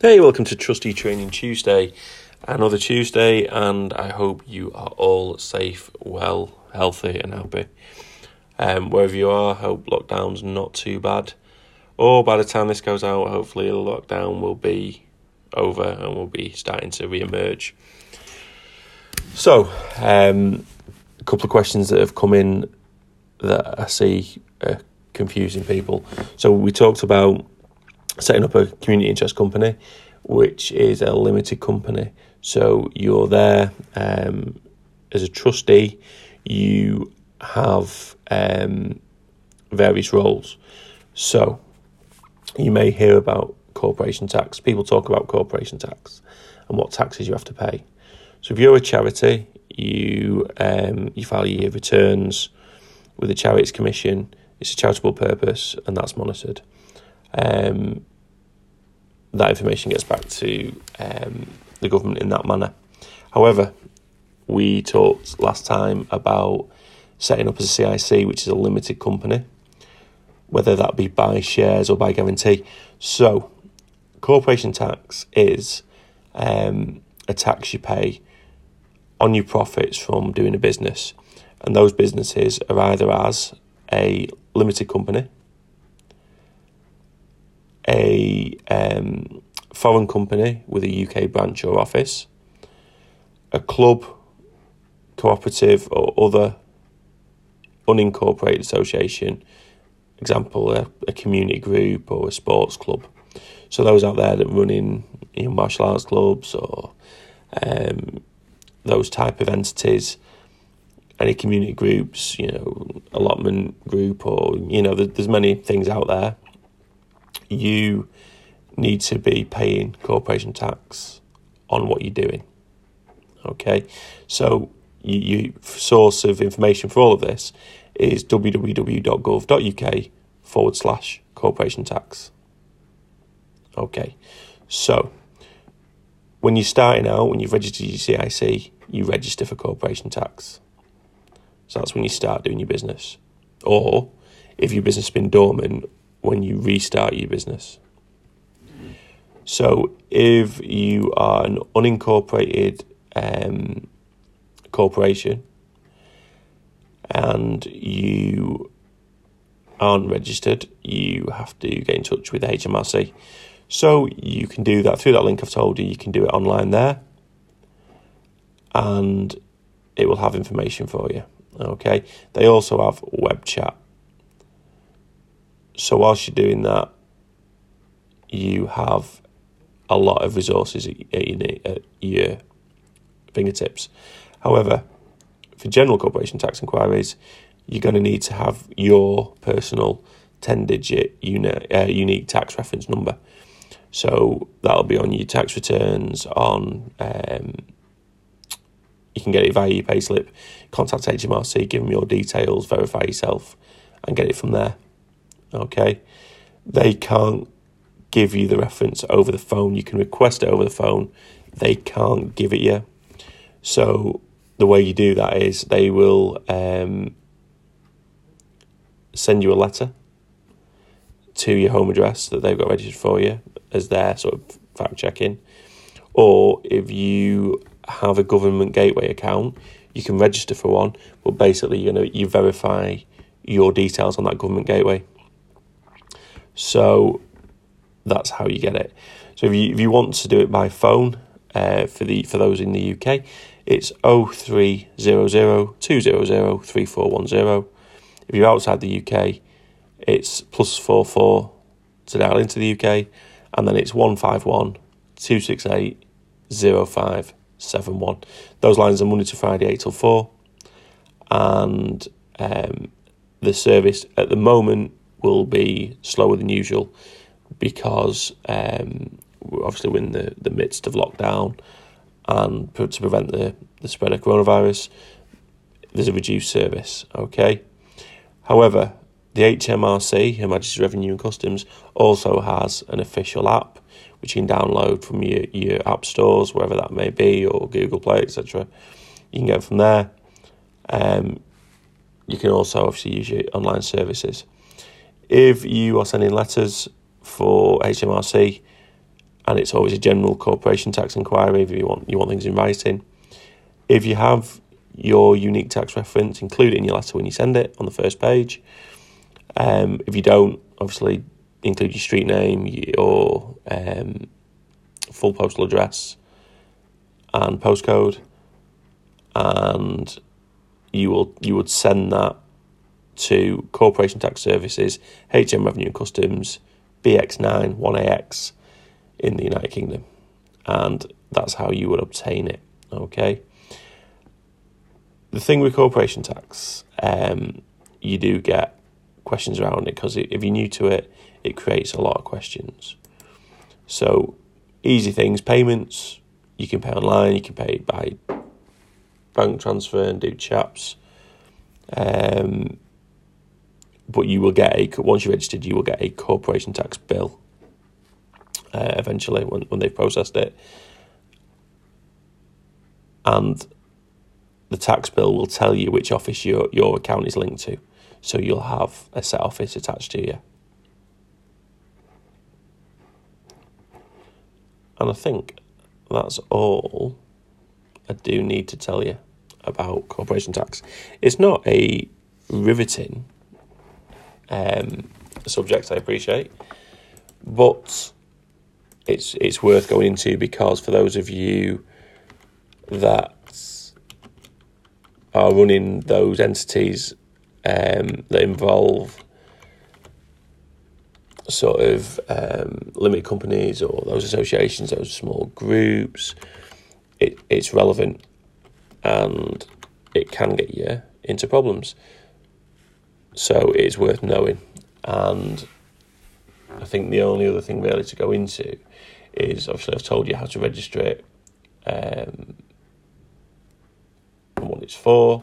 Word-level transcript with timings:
Hey, 0.00 0.18
welcome 0.18 0.44
to 0.46 0.56
Trustee 0.56 0.92
Training 0.92 1.30
Tuesday. 1.30 1.92
Another 2.48 2.76
Tuesday, 2.76 3.46
and 3.46 3.92
I 3.92 4.08
hope 4.08 4.42
you 4.44 4.72
are 4.74 4.88
all 4.88 5.38
safe, 5.38 5.88
well, 6.00 6.50
healthy, 6.74 7.20
and 7.20 7.32
happy. 7.32 7.66
Um, 8.58 8.90
wherever 8.90 9.14
you 9.14 9.30
are, 9.30 9.54
hope 9.54 9.86
lockdown's 9.86 10.42
not 10.42 10.74
too 10.74 10.98
bad. 10.98 11.34
Or 11.96 12.24
by 12.24 12.36
the 12.36 12.44
time 12.44 12.66
this 12.66 12.80
goes 12.80 13.04
out, 13.04 13.28
hopefully 13.28 13.68
the 13.68 13.74
lockdown 13.74 14.40
will 14.40 14.56
be 14.56 15.06
over 15.54 15.84
and 15.84 16.14
we'll 16.16 16.26
be 16.26 16.50
starting 16.50 16.90
to 16.90 17.06
re-emerge. 17.06 17.74
So, 19.34 19.70
um, 19.98 20.66
a 21.20 21.24
couple 21.24 21.44
of 21.44 21.50
questions 21.50 21.88
that 21.90 22.00
have 22.00 22.16
come 22.16 22.34
in 22.34 22.68
that 23.38 23.78
I 23.80 23.86
see 23.86 24.42
are 24.60 24.80
confusing 25.12 25.64
people. 25.64 26.04
So 26.36 26.52
we 26.52 26.72
talked 26.72 27.04
about 27.04 27.46
setting 28.18 28.44
up 28.44 28.54
a 28.54 28.66
community 28.66 29.08
interest 29.08 29.36
company, 29.36 29.76
which 30.22 30.72
is 30.72 31.02
a 31.02 31.12
limited 31.14 31.60
company. 31.60 32.12
So 32.40 32.90
you're 32.94 33.26
there 33.26 33.72
um, 33.96 34.60
as 35.12 35.22
a 35.22 35.28
trustee. 35.28 35.98
You 36.44 37.12
have 37.40 38.16
um, 38.30 39.00
various 39.72 40.12
roles. 40.12 40.56
So 41.14 41.60
you 42.58 42.70
may 42.70 42.90
hear 42.90 43.16
about 43.16 43.54
corporation 43.74 44.26
tax. 44.26 44.60
People 44.60 44.84
talk 44.84 45.08
about 45.08 45.26
corporation 45.26 45.78
tax 45.78 46.22
and 46.68 46.78
what 46.78 46.92
taxes 46.92 47.26
you 47.26 47.34
have 47.34 47.44
to 47.44 47.54
pay. 47.54 47.84
So 48.40 48.54
if 48.54 48.60
you're 48.60 48.76
a 48.76 48.80
charity, 48.80 49.46
you 49.76 50.46
um, 50.58 51.10
you 51.14 51.24
file 51.24 51.46
your 51.46 51.70
returns 51.70 52.50
with 53.16 53.28
the 53.28 53.34
Charities 53.34 53.72
Commission. 53.72 54.32
It's 54.60 54.72
a 54.72 54.76
charitable 54.76 55.14
purpose, 55.14 55.76
and 55.86 55.96
that's 55.96 56.16
monitored. 56.16 56.60
Um, 57.36 58.04
that 59.34 59.50
information 59.50 59.90
gets 59.90 60.04
back 60.04 60.24
to 60.28 60.80
um, 60.98 61.48
the 61.80 61.88
government 61.88 62.18
in 62.18 62.28
that 62.30 62.46
manner. 62.46 62.72
However, 63.32 63.72
we 64.46 64.82
talked 64.82 65.40
last 65.40 65.66
time 65.66 66.06
about 66.10 66.68
setting 67.18 67.48
up 67.48 67.58
as 67.58 67.66
a 67.66 67.98
CIC, 67.98 68.26
which 68.26 68.42
is 68.42 68.48
a 68.48 68.54
limited 68.54 69.00
company, 69.00 69.44
whether 70.46 70.76
that 70.76 70.96
be 70.96 71.08
by 71.08 71.40
shares 71.40 71.90
or 71.90 71.96
by 71.96 72.12
guarantee. 72.12 72.64
So, 72.98 73.50
corporation 74.20 74.72
tax 74.72 75.26
is 75.32 75.82
um, 76.34 77.00
a 77.26 77.34
tax 77.34 77.72
you 77.72 77.78
pay 77.78 78.20
on 79.20 79.34
your 79.34 79.44
profits 79.44 79.98
from 79.98 80.32
doing 80.32 80.54
a 80.54 80.58
business, 80.58 81.14
and 81.62 81.74
those 81.74 81.92
businesses 81.92 82.60
are 82.68 82.78
either 82.78 83.10
as 83.10 83.54
a 83.92 84.28
limited 84.54 84.88
company 84.88 85.28
a 87.88 88.56
um, 88.68 89.42
foreign 89.72 90.06
company 90.06 90.64
with 90.66 90.84
a 90.84 91.06
UK 91.06 91.30
branch 91.30 91.64
or 91.64 91.78
office, 91.78 92.26
a 93.52 93.60
club, 93.60 94.04
cooperative, 95.16 95.88
or 95.90 96.14
other 96.16 96.56
unincorporated 97.86 98.60
association, 98.60 99.42
example, 100.18 100.72
a, 100.72 100.90
a 101.06 101.12
community 101.12 101.58
group 101.58 102.10
or 102.10 102.28
a 102.28 102.32
sports 102.32 102.76
club. 102.76 103.06
So 103.68 103.84
those 103.84 104.04
out 104.04 104.16
there 104.16 104.36
that 104.36 104.46
run 104.46 104.70
in 104.70 105.04
you 105.34 105.44
know, 105.44 105.50
martial 105.50 105.84
arts 105.84 106.04
clubs 106.04 106.54
or 106.54 106.92
um, 107.62 108.22
those 108.84 109.10
type 109.10 109.40
of 109.40 109.48
entities, 109.48 110.16
any 111.18 111.34
community 111.34 111.72
groups, 111.72 112.38
you 112.38 112.46
know, 112.46 113.02
allotment 113.12 113.86
group, 113.88 114.26
or 114.26 114.56
you 114.56 114.82
know, 114.82 114.94
there's 114.94 115.28
many 115.28 115.54
things 115.54 115.88
out 115.88 116.06
there 116.08 116.36
you 117.48 118.08
need 118.76 119.00
to 119.02 119.18
be 119.18 119.44
paying 119.44 119.96
corporation 120.02 120.52
tax 120.52 121.20
on 121.68 121.88
what 121.88 122.02
you're 122.02 122.10
doing. 122.10 122.42
Okay, 123.46 123.86
so 124.26 124.70
you, 125.02 125.18
you 125.20 125.54
source 125.60 126.24
of 126.24 126.40
information 126.40 126.88
for 126.88 127.00
all 127.00 127.12
of 127.12 127.20
this 127.20 127.52
is 127.94 128.24
www.gov.uk 128.24 130.04
forward 130.42 130.76
slash 130.76 131.22
corporation 131.34 131.84
tax. 131.84 132.30
Okay, 133.76 134.16
so 134.68 135.12
when 136.40 136.56
you're 136.56 136.64
starting 136.64 137.06
out, 137.06 137.28
when 137.28 137.40
you've 137.40 137.52
registered 137.52 137.86
your 137.86 137.98
CIC, 137.98 138.70
you 138.88 139.04
register 139.04 139.44
for 139.44 139.54
corporation 139.56 140.10
tax. 140.10 140.60
So 141.66 141.80
that's 141.80 141.94
when 141.94 142.04
you 142.04 142.10
start 142.10 142.44
doing 142.44 142.58
your 142.58 142.68
business. 142.68 143.16
Or 143.64 144.10
if 144.58 144.72
your 144.72 144.82
business 144.82 145.06
has 145.06 145.10
been 145.10 145.30
dormant 145.30 145.88
when 146.24 146.42
you 146.42 146.58
restart 146.58 147.12
your 147.12 147.28
business. 147.28 147.78
So, 149.44 149.94
if 150.10 150.58
you 150.64 151.12
are 151.16 151.44
an 151.44 151.58
unincorporated 151.74 152.82
um, 153.14 153.86
corporation 154.72 155.42
and 157.10 157.66
you 157.66 158.70
aren't 159.78 160.10
registered, 160.10 160.66
you 160.82 161.28
have 161.30 161.58
to 161.58 161.68
get 161.68 161.94
in 161.94 162.02
touch 162.04 162.32
with 162.32 162.42
HMRC. 162.42 163.12
So, 163.68 164.08
you 164.16 164.46
can 164.46 164.64
do 164.64 164.82
that 164.82 164.98
through 164.98 165.12
that 165.12 165.24
link 165.24 165.42
I've 165.42 165.50
told 165.50 165.78
you. 165.78 165.84
You 165.84 165.96
can 165.96 166.10
do 166.10 166.24
it 166.24 166.28
online 166.28 166.70
there, 166.70 167.00
and 168.74 169.34
it 169.94 170.08
will 170.08 170.16
have 170.16 170.34
information 170.34 170.86
for 170.86 171.10
you. 171.12 171.24
Okay, 171.60 172.02
they 172.32 172.46
also 172.46 172.82
have 172.82 173.04
web 173.12 173.44
chat 173.44 173.76
so 175.76 175.96
whilst 175.96 176.26
you're 176.28 176.34
doing 176.34 176.62
that, 176.62 176.90
you 178.28 178.66
have 178.66 179.20
a 179.88 179.96
lot 179.96 180.22
of 180.24 180.36
resources 180.36 180.86
at 180.86 181.82
your 182.00 182.38
fingertips. 183.32 183.88
However, 184.40 184.84
for 185.56 185.68
general 185.68 185.98
corporation 185.98 186.38
tax 186.38 186.60
inquiries, 186.60 187.16
you're 187.66 187.80
going 187.80 187.94
to 187.94 188.00
need 188.00 188.22
to 188.22 188.34
have 188.34 188.68
your 188.76 189.34
personal 189.40 190.02
10 190.40 190.66
digit 190.66 191.16
uni- 191.22 191.70
uh, 191.70 191.86
unique 191.86 192.28
tax 192.28 192.56
reference 192.58 192.88
number. 192.88 193.16
So 193.90 194.48
that'll 194.62 194.84
be 194.84 194.98
on 194.98 195.12
your 195.12 195.26
tax 195.26 195.54
returns, 195.54 196.26
on 196.26 196.92
um, 196.98 197.54
you 199.14 199.22
can 199.22 199.30
get 199.32 199.44
it 199.44 199.54
via 199.54 199.68
your 199.68 199.84
payslip, 199.84 200.28
contact 200.72 201.04
HMRC, 201.04 201.68
give 201.68 201.82
them 201.82 201.90
your 201.90 202.04
details, 202.04 202.66
verify 202.66 203.02
yourself, 203.06 203.56
and 204.06 204.16
get 204.16 204.28
it 204.28 204.36
from 204.36 204.50
there 204.50 204.74
okay? 205.62 206.00
They 206.66 206.94
can't 206.94 207.48
give 208.10 208.34
you 208.34 208.46
the 208.46 208.56
reference 208.56 209.04
over 209.10 209.32
the 209.32 209.38
phone. 209.38 209.74
You 209.74 209.82
can 209.82 209.98
request 209.98 210.42
it 210.42 210.48
over 210.48 210.64
the 210.64 210.70
phone, 210.70 211.12
they 211.52 211.74
can't 211.74 212.34
give 212.34 212.52
it 212.52 212.60
you. 212.60 212.84
So 213.62 214.20
the 214.58 214.66
way 214.66 214.80
you 214.80 214.94
do 214.94 215.14
that 215.14 215.36
is 215.42 215.62
they 215.62 215.90
will 215.90 216.42
um, 216.48 217.14
send 219.14 219.42
you 219.42 219.52
a 219.52 219.54
letter 219.54 219.92
to 221.34 221.52
your 221.52 221.70
home 221.70 221.90
address 221.90 222.28
that 222.28 222.42
they've 222.42 222.58
got 222.58 222.68
registered 222.68 222.94
for 222.94 223.20
you 223.20 223.40
as 223.72 223.88
their 223.88 224.16
sort 224.16 224.34
of 224.34 224.58
fact 224.76 224.96
checking. 224.96 225.40
Or 226.12 226.60
if 226.64 226.90
you 226.90 227.60
have 227.88 228.18
a 228.18 228.24
government 228.24 228.72
gateway 228.72 229.08
account, 229.08 229.56
you 229.94 230.02
can 230.02 230.18
register 230.18 230.54
for 230.54 230.68
one, 230.68 230.94
but 231.22 231.32
basically 231.32 231.78
you 231.78 231.92
know 231.92 232.02
you 232.02 232.28
verify 232.28 232.98
your 233.42 233.72
details 233.72 234.18
on 234.18 234.24
that 234.24 234.38
government 234.38 234.66
gateway. 234.66 235.04
So 236.54 237.20
that's 238.06 238.30
how 238.30 238.46
you 238.46 238.58
get 238.58 238.76
it. 238.76 238.92
So 239.36 239.46
if 239.46 239.54
you 239.54 239.72
if 239.72 239.80
you 239.80 239.90
want 239.90 240.14
to 240.14 240.28
do 240.28 240.40
it 240.40 240.50
by 240.50 240.68
phone, 240.68 241.18
uh, 241.54 241.86
for 241.86 242.04
the 242.04 242.22
for 242.24 242.38
those 242.38 242.60
in 242.60 242.72
the 242.72 242.92
UK, 242.92 243.24
it's 243.66 243.92
0300 244.02 245.80
200 245.80 246.64
3410. 246.64 247.64
If 248.28 248.34
you're 248.34 248.48
outside 248.48 248.80
the 248.80 249.02
UK, 249.02 249.40
it's 249.98 250.40
plus 250.40 250.78
four 250.78 251.04
four 251.04 251.52
to 252.06 252.18
dial 252.18 252.38
into 252.38 252.58
the 252.58 252.72
UK, 252.72 253.06
and 253.54 253.66
then 253.66 253.76
it's 253.76 253.94
151 253.94 254.76
268 255.16 256.04
0571. 256.50 258.18
Those 258.60 258.78
lines 258.78 259.00
are 259.02 259.06
Monday 259.06 259.24
to 259.24 259.36
Friday, 259.36 259.66
8 259.66 259.80
till 259.80 259.92
4. 259.92 260.30
And 261.30 262.06
um, 262.38 262.90
the 263.40 263.52
service 263.52 264.06
at 264.16 264.28
the 264.28 264.36
moment 264.36 264.92
will 265.24 265.44
be 265.44 265.98
slower 266.02 266.36
than 266.36 266.48
usual 266.48 266.94
because 267.58 268.32
um, 268.48 269.18
obviously 269.62 269.90
we're 269.90 269.98
in 269.98 270.12
the, 270.12 270.34
the 270.40 270.50
midst 270.50 270.86
of 270.86 270.94
lockdown 270.94 271.58
and 272.28 272.74
to 272.74 272.88
prevent 272.88 273.32
the, 273.32 273.54
the 273.80 273.88
spread 273.88 274.12
of 274.12 274.20
coronavirus, 274.20 274.88
there's 275.92 276.08
a 276.08 276.12
reduced 276.12 276.50
service, 276.50 277.04
okay? 277.14 277.62
However, 278.44 278.92
the 279.34 279.42
HMRC, 279.42 280.38
Her 280.38 280.48
Majesty's 280.48 280.80
Revenue 280.80 281.12
and 281.12 281.20
Customs, 281.20 281.66
also 281.94 282.40
has 282.40 282.82
an 282.88 283.00
official 283.00 283.48
app 283.48 283.80
which 284.20 284.34
you 284.34 284.40
can 284.40 284.48
download 284.48 285.04
from 285.04 285.22
your, 285.22 285.44
your 285.52 285.86
app 285.86 286.06
stores, 286.06 286.54
wherever 286.54 286.74
that 286.76 286.90
may 286.90 287.10
be, 287.10 287.44
or 287.44 287.68
Google 287.68 288.00
Play, 288.00 288.20
etc. 288.20 288.66
You 289.32 289.40
can 289.40 289.46
get 289.46 289.62
from 289.62 289.76
there. 289.76 290.10
Um, 290.88 291.40
you 292.26 292.38
can 292.38 292.50
also 292.50 292.86
obviously 292.86 293.18
use 293.18 293.28
your 293.28 293.42
online 293.52 293.82
services. 293.82 294.44
If 295.28 295.64
you 295.64 295.98
are 296.00 296.06
sending 296.06 296.30
letters 296.30 296.88
for 297.22 297.80
HMRC 297.80 298.60
and 299.46 299.58
it's 299.58 299.74
always 299.74 299.92
a 299.92 299.98
general 299.98 300.36
corporation 300.36 300.92
tax 300.92 301.16
inquiry 301.16 301.62
if 301.62 301.70
you 301.70 301.86
want 301.86 302.08
you 302.08 302.18
want 302.18 302.30
things 302.30 302.46
in 302.46 302.54
writing. 302.54 303.04
If 303.88 304.06
you 304.06 304.16
have 304.16 304.60
your 304.96 305.36
unique 305.36 305.70
tax 305.70 305.96
reference, 305.96 306.40
include 306.40 306.72
it 306.72 306.78
in 306.78 306.84
your 306.84 306.94
letter 306.94 307.16
when 307.16 307.26
you 307.26 307.32
send 307.32 307.56
it 307.56 307.74
on 307.78 307.84
the 307.84 307.92
first 307.92 308.20
page. 308.20 308.62
Um, 309.56 310.00
if 310.06 310.16
you 310.16 310.22
don't, 310.22 310.60
obviously 310.80 311.24
include 311.62 311.92
your 311.92 312.00
street 312.00 312.26
name, 312.26 312.66
your 312.66 313.56
um, 313.70 314.28
full 315.12 315.34
postal 315.34 315.64
address, 315.64 316.16
and 317.32 317.60
postcode, 317.60 318.18
and 319.34 320.18
you 320.92 321.10
will 321.10 321.34
you 321.40 321.56
would 321.56 321.68
send 321.68 322.12
that 322.12 322.36
to 323.16 323.68
Corporation 323.72 324.20
Tax 324.20 324.40
Services, 324.40 324.98
HM 325.32 325.64
Revenue 325.64 325.86
and 325.86 325.94
Customs, 325.94 326.58
BX9 327.02 327.76
1AX 327.76 328.52
in 329.18 329.36
the 329.36 329.44
United 329.44 329.70
Kingdom, 329.70 330.04
and 330.66 331.12
that's 331.30 331.54
how 331.54 331.70
you 331.70 331.88
would 331.90 332.00
obtain 332.00 332.46
it. 332.46 332.60
Okay. 332.92 333.42
The 335.30 335.40
thing 335.40 335.60
with 335.60 335.74
corporation 335.74 336.22
tax, 336.22 336.84
um, 337.02 337.62
you 338.00 338.18
do 338.18 338.40
get 338.40 338.78
questions 339.24 339.58
around 339.58 339.88
it 339.88 339.96
because 339.96 340.16
if 340.16 340.30
you're 340.30 340.52
new 340.52 340.68
to 340.68 340.86
it, 340.86 341.12
it 341.42 341.56
creates 341.56 341.92
a 341.92 342.00
lot 342.00 342.16
of 342.16 342.24
questions. 342.24 342.96
So, 343.86 344.36
easy 344.82 345.10
things, 345.10 345.40
payments, 345.40 346.20
you 346.56 346.68
can 346.68 346.80
pay 346.80 346.92
online, 346.92 347.34
you 347.34 347.42
can 347.42 347.54
pay 347.54 347.78
by 347.78 348.16
bank 349.32 349.60
transfer 349.60 350.04
and 350.04 350.20
do 350.20 350.30
chaps. 350.32 350.96
Um, 351.94 352.78
but 354.08 354.26
you 354.26 354.40
will 354.40 354.52
get 354.52 354.78
a 354.78 355.00
once 355.00 355.24
you're 355.24 355.32
registered, 355.32 355.64
you 355.64 355.74
will 355.74 355.82
get 355.82 356.00
a 356.02 356.10
corporation 356.10 356.72
tax 356.72 356.96
bill 356.96 357.38
uh, 358.72 358.94
eventually 358.96 359.44
when, 359.44 359.62
when 359.62 359.80
they've 359.80 359.94
processed 359.94 360.36
it. 360.36 360.56
And 363.24 363.66
the 364.68 364.76
tax 364.76 365.08
bill 365.08 365.34
will 365.34 365.46
tell 365.46 365.74
you 365.74 365.90
which 365.90 366.12
office 366.12 366.44
your, 366.44 366.68
your 366.72 366.96
account 366.96 367.26
is 367.26 367.36
linked 367.36 367.62
to. 367.62 367.78
So 368.20 368.38
you'll 368.38 368.60
have 368.62 369.08
a 369.12 369.22
set 369.22 369.40
office 369.40 369.76
attached 369.76 370.10
to 370.12 370.26
you. 370.26 370.38
And 374.98 375.10
I 375.10 375.12
think 375.12 375.58
that's 376.10 376.38
all 376.50 377.18
I 378.08 378.12
do 378.14 378.42
need 378.42 378.68
to 378.68 378.76
tell 378.76 379.04
you 379.04 379.16
about 379.64 380.08
corporation 380.08 380.52
tax. 380.52 380.82
It's 381.22 381.38
not 381.38 381.66
a 381.66 382.08
riveting 382.50 383.24
um, 384.48 385.10
subject, 385.46 385.90
I 385.92 385.96
appreciate, 385.96 386.50
but 387.46 388.12
it's 389.06 389.34
it's 389.40 389.62
worth 389.62 389.88
going 389.88 390.06
into 390.06 390.38
because 390.38 390.80
for 390.80 390.90
those 390.90 391.16
of 391.16 391.28
you 391.28 391.84
that 392.90 393.34
are 395.34 395.52
running 395.52 396.00
those 396.00 396.40
entities 396.40 397.12
um, 397.66 398.24
that 398.28 398.42
involve 398.42 399.22
sort 401.48 401.80
of 401.80 402.20
um, 402.28 402.92
limited 402.94 403.24
companies 403.24 403.82
or 403.82 404.02
those 404.06 404.24
associations, 404.24 404.90
those 404.90 405.12
small 405.12 405.50
groups, 405.54 406.34
it, 407.20 407.38
it's 407.50 407.74
relevant 407.74 408.22
and 409.02 409.66
it 410.14 410.30
can 410.30 410.56
get 410.56 410.74
you 410.74 411.02
into 411.24 411.46
problems. 411.46 411.94
So 413.34 413.72
it 413.72 413.80
is 413.80 413.98
worth 413.98 414.22
knowing. 414.22 414.58
And 415.04 415.66
I 416.80 416.84
think 416.84 417.10
the 417.10 417.22
only 417.22 417.46
other 417.46 417.60
thing 417.60 417.82
really 417.82 418.04
to 418.04 418.16
go 418.16 418.32
into 418.32 418.78
is 419.32 419.68
obviously 419.68 419.94
I've 419.94 420.02
told 420.02 420.28
you 420.28 420.36
how 420.36 420.46
to 420.46 420.58
register 420.58 421.00
it 421.00 421.24
um, 421.86 422.54
and 424.56 424.68
what 424.68 424.82
it's 424.82 424.94
for. 424.94 425.42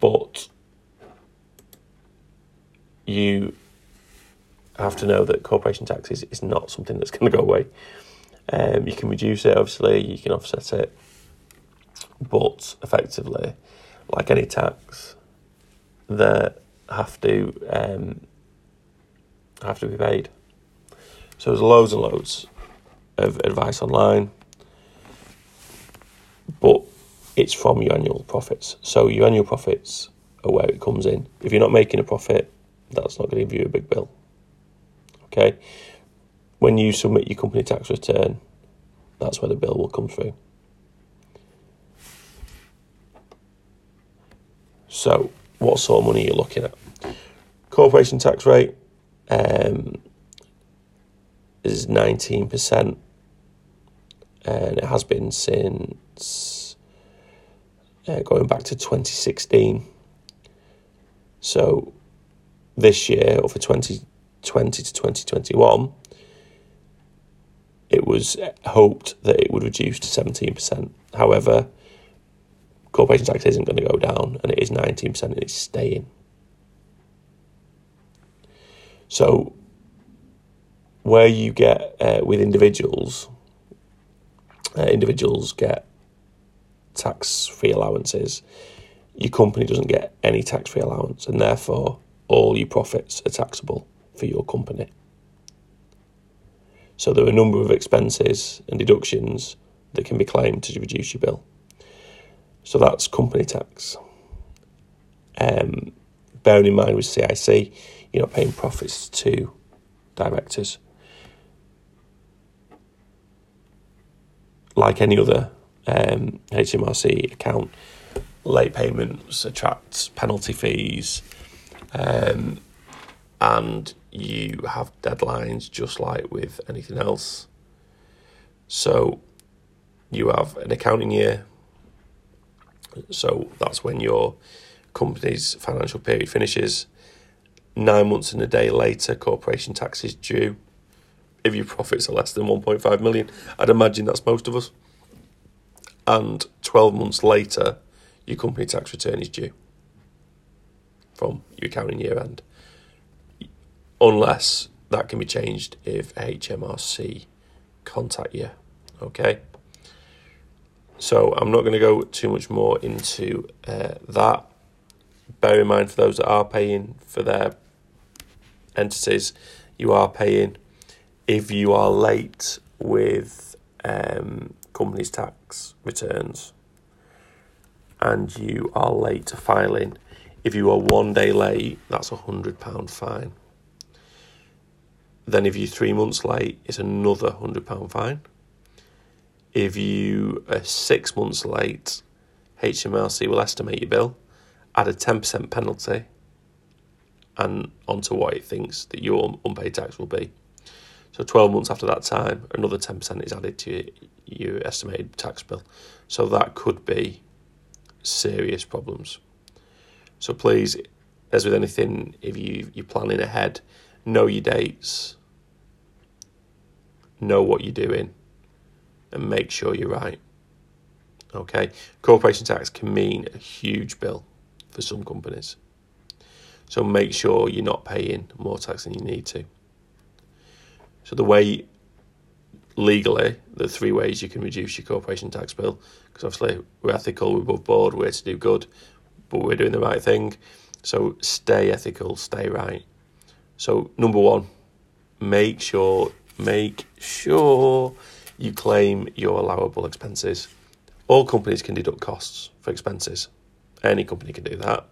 But 0.00 0.48
you 3.06 3.54
have 4.78 4.96
to 4.96 5.06
know 5.06 5.24
that 5.24 5.42
corporation 5.42 5.86
tax 5.86 6.10
is, 6.10 6.24
is 6.24 6.42
not 6.42 6.70
something 6.70 6.98
that's 6.98 7.10
going 7.10 7.30
to 7.30 7.36
go 7.36 7.42
away. 7.42 7.66
Um, 8.50 8.86
you 8.86 8.94
can 8.94 9.08
reduce 9.08 9.44
it, 9.44 9.56
obviously, 9.56 10.04
you 10.04 10.18
can 10.18 10.32
offset 10.32 10.72
it, 10.72 10.96
but 12.20 12.76
effectively, 12.82 13.54
like 14.10 14.30
any 14.30 14.46
tax, 14.46 15.16
they 16.08 16.48
have 16.88 17.20
to 17.20 17.52
um, 17.70 18.20
have 19.62 19.78
to 19.80 19.86
be 19.86 19.96
paid. 19.96 20.28
So 21.36 21.50
there's 21.50 21.62
loads 21.62 21.92
and 21.92 22.02
loads 22.02 22.46
of 23.16 23.38
advice 23.44 23.82
online, 23.82 24.30
but 26.60 26.82
it's 27.36 27.52
from 27.52 27.82
your 27.82 27.94
annual 27.94 28.24
profits. 28.26 28.76
So 28.82 29.08
your 29.08 29.26
annual 29.26 29.44
profits 29.44 30.08
are 30.44 30.52
where 30.52 30.66
it 30.66 30.80
comes 30.80 31.06
in. 31.06 31.28
If 31.40 31.52
you're 31.52 31.60
not 31.60 31.72
making 31.72 32.00
a 32.00 32.04
profit, 32.04 32.52
that's 32.90 33.18
not 33.18 33.30
going 33.30 33.46
to 33.46 33.46
give 33.46 33.60
you 33.60 33.66
a 33.66 33.68
big 33.68 33.88
bill. 33.88 34.10
Okay? 35.26 35.58
When 36.58 36.78
you 36.78 36.92
submit 36.92 37.28
your 37.28 37.38
company 37.38 37.62
tax 37.62 37.90
return, 37.90 38.40
that's 39.20 39.40
where 39.40 39.48
the 39.48 39.54
bill 39.54 39.74
will 39.76 39.88
come 39.88 40.08
through. 40.08 40.34
So, 44.88 45.30
what 45.58 45.78
sort 45.78 46.00
of 46.00 46.06
money 46.06 46.24
you're 46.24 46.32
you 46.32 46.36
looking 46.36 46.64
at? 46.64 46.74
Corporation 47.70 48.18
tax 48.18 48.46
rate 48.46 48.74
um, 49.30 49.96
is 51.64 51.86
19%, 51.86 52.96
and 54.44 54.78
it 54.78 54.84
has 54.84 55.04
been 55.04 55.30
since 55.30 56.76
uh, 58.06 58.20
going 58.20 58.46
back 58.46 58.62
to 58.64 58.74
2016. 58.74 59.86
So, 61.40 61.92
this 62.76 63.08
year, 63.08 63.38
or 63.42 63.48
for 63.48 63.58
2020 63.58 64.82
to 64.82 64.92
2021, 64.92 65.92
it 67.90 68.06
was 68.06 68.36
hoped 68.64 69.22
that 69.22 69.40
it 69.40 69.50
would 69.50 69.62
reduce 69.62 69.98
to 70.00 70.08
17%. 70.08 70.90
However, 71.14 71.66
corporation 72.98 73.26
tax 73.26 73.46
isn't 73.46 73.62
going 73.62 73.76
to 73.76 73.84
go 73.84 73.96
down 73.96 74.40
and 74.42 74.50
it 74.50 74.58
is 74.58 74.70
19% 74.70 75.22
and 75.22 75.38
it's 75.38 75.54
staying. 75.54 76.04
So, 79.06 79.54
where 81.04 81.28
you 81.28 81.52
get 81.52 81.94
uh, 82.00 82.22
with 82.24 82.40
individuals, 82.40 83.28
uh, 84.76 84.82
individuals 84.82 85.52
get 85.52 85.86
tax 86.94 87.46
free 87.46 87.70
allowances, 87.70 88.42
your 89.14 89.30
company 89.30 89.64
doesn't 89.64 89.86
get 89.86 90.12
any 90.24 90.42
tax 90.42 90.68
free 90.68 90.82
allowance 90.82 91.28
and 91.28 91.40
therefore 91.40 92.00
all 92.26 92.58
your 92.58 92.66
profits 92.66 93.22
are 93.24 93.30
taxable 93.30 93.86
for 94.16 94.26
your 94.26 94.44
company. 94.44 94.90
So 96.96 97.12
there 97.12 97.24
are 97.24 97.28
a 97.28 97.40
number 97.42 97.60
of 97.60 97.70
expenses 97.70 98.60
and 98.68 98.76
deductions 98.76 99.56
that 99.92 100.04
can 100.04 100.18
be 100.18 100.24
claimed 100.24 100.64
to 100.64 100.80
reduce 100.80 101.14
your 101.14 101.20
bill. 101.20 101.44
So 102.68 102.76
that's 102.76 103.08
company 103.08 103.46
tax. 103.46 103.96
Um, 105.40 105.92
bearing 106.42 106.66
in 106.66 106.74
mind 106.74 106.96
with 106.96 107.06
CIC, 107.06 107.72
you're 108.12 108.24
not 108.24 108.34
paying 108.34 108.52
profits 108.52 109.08
to 109.08 109.50
directors. 110.16 110.76
Like 114.76 115.00
any 115.00 115.18
other 115.18 115.50
um, 115.86 116.40
HMRC 116.52 117.32
account, 117.32 117.70
late 118.44 118.74
payments 118.74 119.46
attract 119.46 120.14
penalty 120.14 120.52
fees, 120.52 121.22
um, 121.94 122.60
and 123.40 123.94
you 124.12 124.60
have 124.68 124.92
deadlines 125.00 125.70
just 125.70 126.00
like 126.00 126.30
with 126.30 126.60
anything 126.68 126.98
else. 126.98 127.46
So 128.66 129.22
you 130.10 130.28
have 130.28 130.54
an 130.58 130.70
accounting 130.70 131.10
year. 131.10 131.46
So 133.10 133.50
that's 133.58 133.84
when 133.84 134.00
your 134.00 134.34
company's 134.94 135.54
financial 135.54 136.00
period 136.00 136.28
finishes. 136.28 136.86
Nine 137.76 138.08
months 138.08 138.32
and 138.32 138.42
a 138.42 138.46
day 138.46 138.70
later, 138.70 139.14
corporation 139.14 139.74
tax 139.74 140.04
is 140.04 140.14
due. 140.14 140.56
If 141.44 141.54
your 141.54 141.64
profits 141.64 142.08
are 142.08 142.12
less 142.12 142.32
than 142.32 142.46
1.5 142.46 143.00
million, 143.00 143.30
I'd 143.58 143.70
imagine 143.70 144.04
that's 144.04 144.24
most 144.26 144.48
of 144.48 144.56
us. 144.56 144.70
And 146.06 146.44
12 146.62 146.94
months 146.94 147.22
later, 147.22 147.78
your 148.26 148.36
company 148.36 148.66
tax 148.66 148.92
return 148.92 149.20
is 149.20 149.28
due 149.28 149.52
from 151.14 151.42
your 151.60 151.68
accounting 151.68 152.00
year 152.00 152.18
end. 152.18 152.42
Unless 154.00 154.68
that 154.90 155.08
can 155.08 155.18
be 155.18 155.24
changed 155.24 155.76
if 155.84 156.14
HMRC 156.14 157.26
contact 157.84 158.34
you. 158.34 158.50
Okay. 159.02 159.40
So 160.98 161.32
I'm 161.34 161.50
not 161.50 161.60
going 161.60 161.72
to 161.72 161.78
go 161.78 162.02
too 162.02 162.28
much 162.28 162.50
more 162.50 162.78
into 162.80 163.48
uh, 163.66 163.94
that. 164.08 164.44
Bear 165.40 165.60
in 165.60 165.68
mind 165.68 165.90
for 165.90 165.96
those 165.96 166.16
that 166.16 166.26
are 166.26 166.44
paying 166.44 166.96
for 167.06 167.22
their 167.22 167.54
entities, 168.76 169.32
you 169.78 169.92
are 169.92 170.08
paying. 170.08 170.56
if 171.28 171.50
you 171.50 171.74
are 171.74 171.90
late 171.90 172.58
with 172.78 173.54
um, 173.84 174.54
company's 174.72 175.10
tax 175.10 175.74
returns 175.84 176.54
and 178.00 178.36
you 178.38 178.72
are 178.74 178.92
late 178.92 179.26
to 179.26 179.36
filing, 179.36 179.96
if 180.42 180.54
you 180.54 180.70
are 180.70 180.78
one 180.78 181.12
day 181.12 181.30
late, 181.32 181.78
that's 181.90 182.10
a 182.10 182.16
£100 182.16 182.90
fine. 182.90 183.32
Then 185.26 185.44
if 185.44 185.54
you're 185.54 185.66
three 185.66 185.92
months 185.92 186.24
late, 186.24 186.58
it's 186.64 186.78
another 186.78 187.30
£100 187.30 187.90
fine. 187.90 188.22
If 189.54 189.76
you 189.76 190.44
are 190.48 190.62
six 190.62 191.16
months 191.16 191.44
late, 191.44 192.02
HMRC 192.62 193.26
will 193.28 193.40
estimate 193.40 193.80
your 193.80 193.88
bill, 193.88 194.16
add 194.74 194.88
a 194.88 194.94
10% 194.94 195.50
penalty, 195.50 196.04
and 197.36 197.70
onto 197.86 198.14
what 198.14 198.34
it 198.34 198.44
thinks 198.44 198.84
that 198.86 199.02
your 199.02 199.38
unpaid 199.44 199.74
tax 199.74 199.98
will 199.98 200.06
be. 200.06 200.30
So 201.12 201.24
12 201.24 201.52
months 201.52 201.70
after 201.70 201.86
that 201.86 202.02
time, 202.02 202.46
another 202.54 202.78
10% 202.78 203.24
is 203.24 203.32
added 203.32 203.58
to 203.58 203.70
your, 203.72 203.84
your 204.26 204.66
estimated 204.66 205.16
tax 205.16 205.42
bill. 205.42 205.62
So 206.08 206.26
that 206.26 206.54
could 206.54 206.84
be 206.84 207.22
serious 208.02 208.64
problems. 208.64 209.18
So 210.18 210.34
please, 210.34 210.76
as 211.32 211.44
with 211.44 211.54
anything, 211.54 212.14
if 212.20 212.36
you, 212.36 212.70
you're 212.74 212.84
planning 212.84 213.20
ahead, 213.20 213.60
know 214.04 214.26
your 214.26 214.42
dates, 214.42 215.16
know 217.20 217.42
what 217.42 217.62
you're 217.62 217.72
doing, 217.72 218.14
and 219.12 219.28
make 219.28 219.50
sure 219.50 219.74
you're 219.74 219.88
right. 219.88 220.18
Okay, 221.34 221.70
corporation 222.02 222.46
tax 222.46 222.70
can 222.70 222.92
mean 222.92 223.26
a 223.34 223.38
huge 223.38 224.00
bill 224.00 224.24
for 224.70 224.82
some 224.82 225.04
companies. 225.04 225.56
So 226.68 226.82
make 226.82 227.12
sure 227.12 227.48
you're 227.48 227.64
not 227.64 227.84
paying 227.84 228.30
more 228.38 228.58
tax 228.58 228.84
than 228.84 228.94
you 228.94 229.00
need 229.00 229.26
to. 229.26 229.44
So 231.04 231.16
the 231.16 231.24
way 231.24 231.66
legally, 232.76 233.36
the 233.54 233.68
three 233.68 233.92
ways 233.92 234.22
you 234.22 234.28
can 234.28 234.42
reduce 234.42 234.78
your 234.78 234.86
corporation 234.86 235.30
tax 235.30 235.52
bill, 235.52 235.80
because 236.06 236.24
obviously 236.24 236.64
we're 236.82 236.94
ethical, 236.94 237.34
we're 237.34 237.40
above 237.40 237.64
board, 237.64 237.94
we're 237.94 238.10
to 238.10 238.24
do 238.24 238.36
good, 238.36 238.66
but 239.28 239.40
we're 239.40 239.56
doing 239.56 239.72
the 239.72 239.80
right 239.80 240.02
thing. 240.02 240.36
So 240.82 241.16
stay 241.20 241.70
ethical, 241.70 242.16
stay 242.16 242.48
right. 242.48 242.84
So 243.56 243.90
number 243.98 244.18
one, 244.18 244.46
make 245.20 245.60
sure 245.60 246.12
make 246.38 246.86
sure 246.98 247.94
you 248.38 248.52
claim 248.52 249.08
your 249.16 249.40
allowable 249.40 249.84
expenses. 249.84 250.48
All 251.08 251.26
companies 251.26 251.60
can 251.60 251.74
deduct 251.74 252.00
costs 252.00 252.50
for 252.60 252.70
expenses. 252.70 253.28
Any 253.82 254.04
company 254.04 254.32
can 254.32 254.44
do 254.44 254.56
that. 254.56 254.86